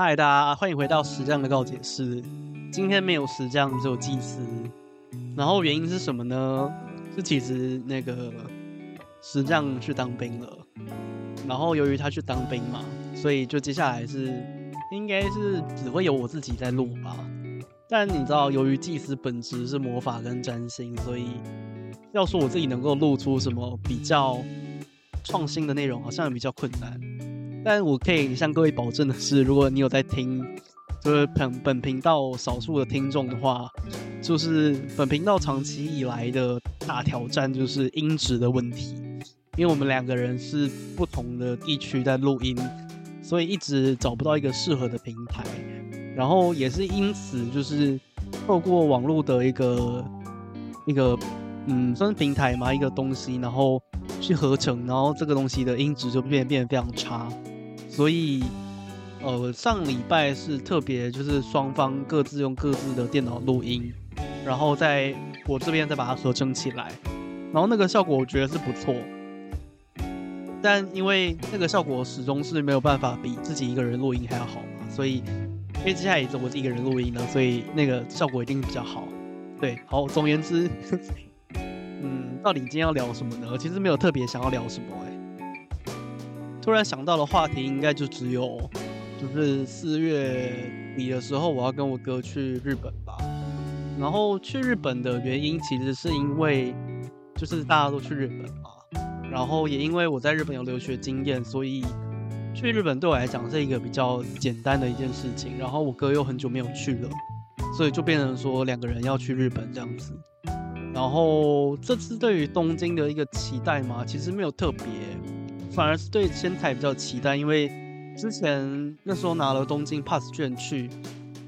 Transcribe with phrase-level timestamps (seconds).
[0.00, 2.22] 嗨，大家欢迎回到石匠的告解室。
[2.70, 4.38] 今天没有石匠，只有祭司。
[5.36, 6.72] 然后原因是什么呢？
[7.16, 8.32] 是其实那个
[9.20, 10.56] 石匠去当兵了。
[11.48, 14.40] 然后由于他去当兵嘛，所以就接下来是
[14.92, 17.16] 应该是只会有我自己在录吧。
[17.88, 21.32] 但你知道，由于祭司本质是魔法跟占星，所以
[22.12, 24.38] 要说我自己能够录出什么比较
[25.24, 27.00] 创新的内容，好像也比较困难。
[27.68, 30.42] 但我可以向各位保证的是，如果你有在听，
[31.02, 33.68] 就是本本频道少数的听众的话，
[34.22, 38.94] 就是本频道长期以来的大挑战就是音质的问题。
[39.58, 40.66] 因为我们两个人是
[40.96, 42.56] 不同的地区在录音，
[43.20, 45.44] 所以一直找不到一个适合的平台。
[46.16, 48.00] 然后也是因此，就是
[48.46, 50.02] 透过网络的一个
[50.86, 51.14] 一个
[51.66, 53.78] 嗯，算是平台嘛，一个东西，然后
[54.22, 57.28] 去合成，然后这个东西的音质就变变得非常差。
[57.98, 58.44] 所以，
[59.20, 63.92] 呃，上礼拜是特别就是双方各自用各自的电脑录音，
[64.46, 65.12] 然后在
[65.48, 66.92] 我这边再把它合成起来，
[67.52, 68.94] 然后那个效果我觉得是不错。
[70.62, 75.16] 但因为那个效果始终是没有办法比自己一个人录音还要好嘛，所以
[75.80, 79.08] 因为接下来也是我自己一个人录音了，所以那个效果一定比较好。
[79.60, 80.70] 对，好，总而言之，
[82.00, 83.58] 嗯，到底今天要聊什么呢？
[83.58, 85.17] 其实没有特别想要聊什么哎。
[86.68, 88.60] 突然想到的话题，应该就只有，
[89.18, 90.52] 就是四月
[90.94, 93.16] 底的时候，我要跟我哥去日本吧。
[93.98, 96.74] 然后去日本的原因，其实是因为，
[97.36, 98.68] 就是大家都去日本嘛。
[99.32, 101.82] 然后也因为我在日本有留学经验，所以
[102.54, 105.56] 去日本对我来讲是一个比较简单的一件事情。
[105.56, 107.08] 然后我哥又很久没有去了，
[107.78, 110.12] 所以就变成说两个人要去日本这样子。
[110.92, 114.84] 然后这次对于东京的一个期待嘛，其实没有特别。
[115.70, 117.70] 反而是对仙台比较期待，因为
[118.16, 120.90] 之前那时候拿了东京 pass 券去，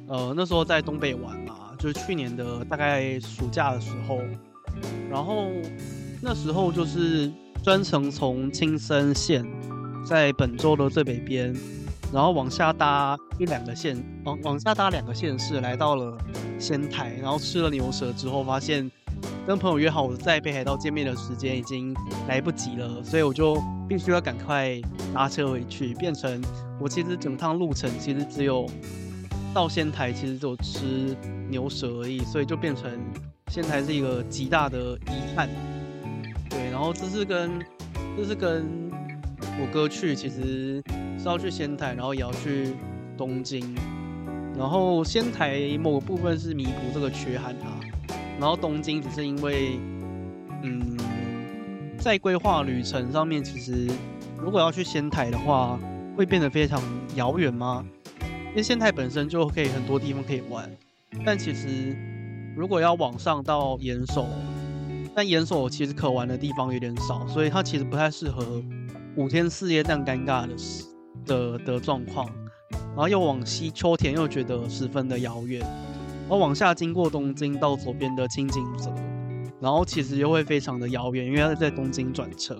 [0.06, 4.20] 呃，那时候在东北玩嘛，就是去年的大概暑假的时候，
[5.10, 5.48] 然后
[6.22, 7.30] 那时候就是
[7.62, 9.44] 专程从青森县，
[10.06, 11.52] 在本州的最北边，
[12.12, 16.16] 然后往下搭一两个县，往往下搭两个县市，来到了
[16.58, 18.88] 仙台，然后吃了牛舌之后，发现
[19.46, 21.94] 跟朋友约好我在北海道见面的时间已经
[22.28, 23.60] 来不及了，所以我就。
[23.90, 24.80] 必须要赶快
[25.12, 26.40] 搭车回去，变成
[26.78, 28.64] 我其实整趟路程其实只有
[29.52, 31.16] 到仙台，其实只有吃
[31.48, 32.88] 牛舌而已，所以就变成
[33.48, 35.48] 仙台是一个极大的遗憾。
[36.48, 37.50] 对，然后这是跟
[38.16, 38.64] 这是跟
[39.60, 40.80] 我哥去，其实
[41.18, 42.76] 是要去仙台，然后也要去
[43.18, 43.74] 东京，
[44.56, 47.79] 然后仙台某个部分是弥补这个缺憾啊，
[48.40, 49.78] 然后东京只是因为
[50.62, 50.96] 嗯。
[52.02, 53.86] 在规划旅程上面，其实
[54.38, 55.78] 如果要去仙台的话，
[56.16, 56.80] 会变得非常
[57.14, 57.84] 遥远吗？
[58.48, 60.66] 因为仙台本身就可以很多地方可以玩，
[61.26, 61.94] 但其实
[62.56, 64.26] 如果要往上到岩手，
[65.14, 68.62] 但岩手其实可玩的地方有点少，所以它其实不太适合
[69.14, 70.56] 五天四夜这样尴尬的
[71.26, 72.26] 的的状况。
[72.72, 75.60] 然后又往西秋田又觉得十分的遥远，
[76.30, 78.94] 然后往下经过东京到左边的清景泽。
[79.60, 82.56] 然后其实又会非常的遥远，因为它在东京转乘。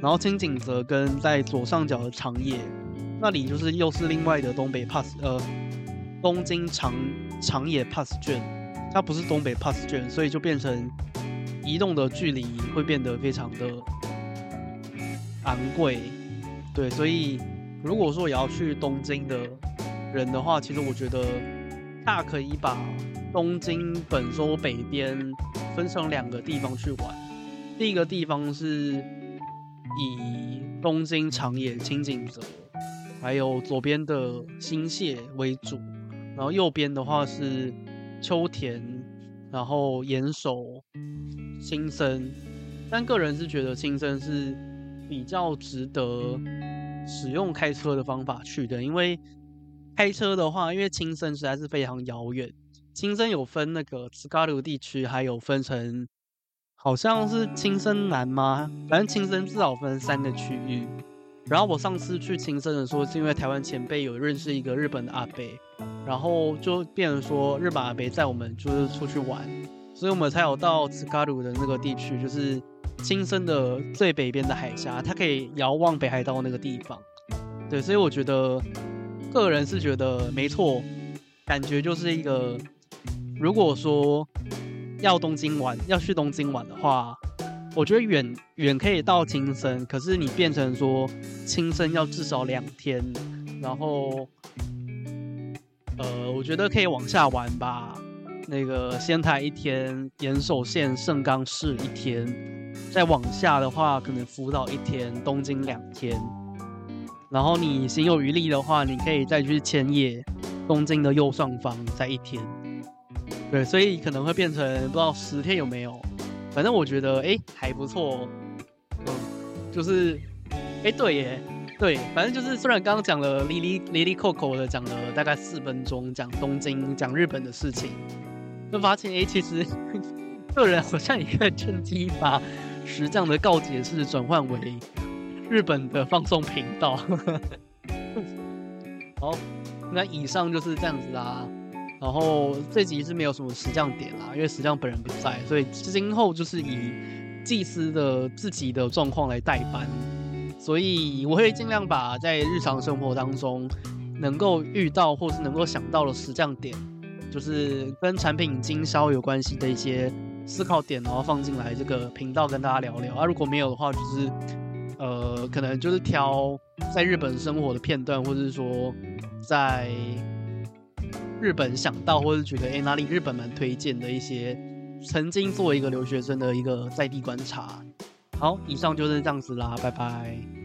[0.00, 2.56] 然后清景泽跟在左上角的长野，
[3.20, 5.38] 那里就是又是另外的东北 pass，呃，
[6.22, 6.94] 东京长
[7.42, 8.40] 长野 pass 券，
[8.94, 10.90] 它不是东北 pass 券，所以就变成
[11.66, 13.66] 移动的距离会变得非常的
[15.44, 15.98] 昂贵。
[16.74, 17.38] 对，所以
[17.84, 19.38] 如果说也要去东京的
[20.14, 21.22] 人的话，其实我觉得
[22.04, 22.76] 大可以把
[23.32, 25.32] 东京本州北边。
[25.74, 27.08] 分成两个地方去玩，
[27.78, 29.02] 第一个地方是
[29.98, 32.42] 以东京长野清景泽，
[33.22, 35.78] 还有左边的新泻为主，
[36.36, 37.72] 然后右边的话是
[38.20, 38.82] 秋田，
[39.50, 40.62] 然后岩手、
[41.58, 42.30] 青森。
[42.90, 44.54] 但个人是觉得青森是
[45.08, 46.38] 比较值得
[47.06, 49.18] 使用开车的方法去的，因为
[49.96, 52.52] 开车的话，因为青森实在是非常遥远。
[52.94, 56.06] 青森有分那个茨加鲁地区，还有分成，
[56.74, 58.70] 好像是青森南吗？
[58.88, 60.86] 反正青森至少分三个区域。
[61.46, 65.44] 然后我上次去青森的时候，是因为台湾前辈有认识一个日本的阿伯，
[66.06, 69.44] 然后就变成说日本阿伯载我们就是出去玩，
[69.94, 72.62] 所以我们才有到茨加鲁的那个地区，就是
[73.02, 76.98] 青森的最北边的海峡，它可以遥望北海道那个地方。
[77.68, 78.62] 对，所以我觉得
[79.32, 80.82] 个人是觉得没错，
[81.46, 82.58] 感觉就是一个。
[83.40, 84.28] 如果说
[85.00, 87.16] 要东京玩，要去东京玩的话，
[87.74, 91.08] 我觉得远远可以到青森，可是你变成说
[91.44, 93.02] 青森要至少两天，
[93.60, 94.28] 然后
[95.98, 97.98] 呃，我觉得可以往下玩吧。
[98.46, 106.20] 那个仙台一天，岩手县盛冈市一天，再往下的话，可能福岛一天，东京两天。
[107.32, 110.22] 然后你心有余力的话，你可以再去千叶，
[110.68, 112.44] 东京的右上方再一天。
[113.50, 115.98] 对，所以可能会变成不知道十天有没有。
[116.50, 118.28] 反正我觉得哎还不错。
[119.06, 119.14] 嗯，
[119.72, 120.20] 就是
[120.84, 121.42] 哎对耶，
[121.78, 127.92] 对，反正就是虽然刚刚讲了 Lily Lily Coco 的讲了大概四分钟，讲东京讲日本的事情，
[128.70, 129.66] 就发现哎其实
[130.54, 132.42] 个人好像也可以趁机把
[132.84, 134.74] 实这样的告解式转换为。
[135.52, 136.96] 日本的放送频道，
[139.20, 139.36] 好，
[139.92, 141.46] 那以上就是这样子啦。
[142.00, 146.94] 然后这集是没有什么实降点啦，因为实降本人不在，所以今后就是以
[147.44, 149.86] 祭司的自己的状况来代班。
[150.58, 153.68] 所以我会尽量把在日常生活当中
[154.18, 156.74] 能够遇到或是能够想到的实降点，
[157.30, 160.10] 就是跟产品经销有关系的一些
[160.46, 163.14] 思考点，然后放进来这个频道跟大家聊聊。
[163.16, 164.61] 啊，如果没有的话，就是。
[165.02, 166.56] 呃，可能就是挑
[166.94, 168.94] 在日本生活的片段，或者是说
[169.40, 169.90] 在
[171.40, 174.56] 日本想到，或者觉得哎哪里日本蛮推荐的一些，
[175.04, 177.82] 曾经作为一个留学生的一个在地观察。
[178.38, 180.61] 好，以上就是这样子啦，拜拜。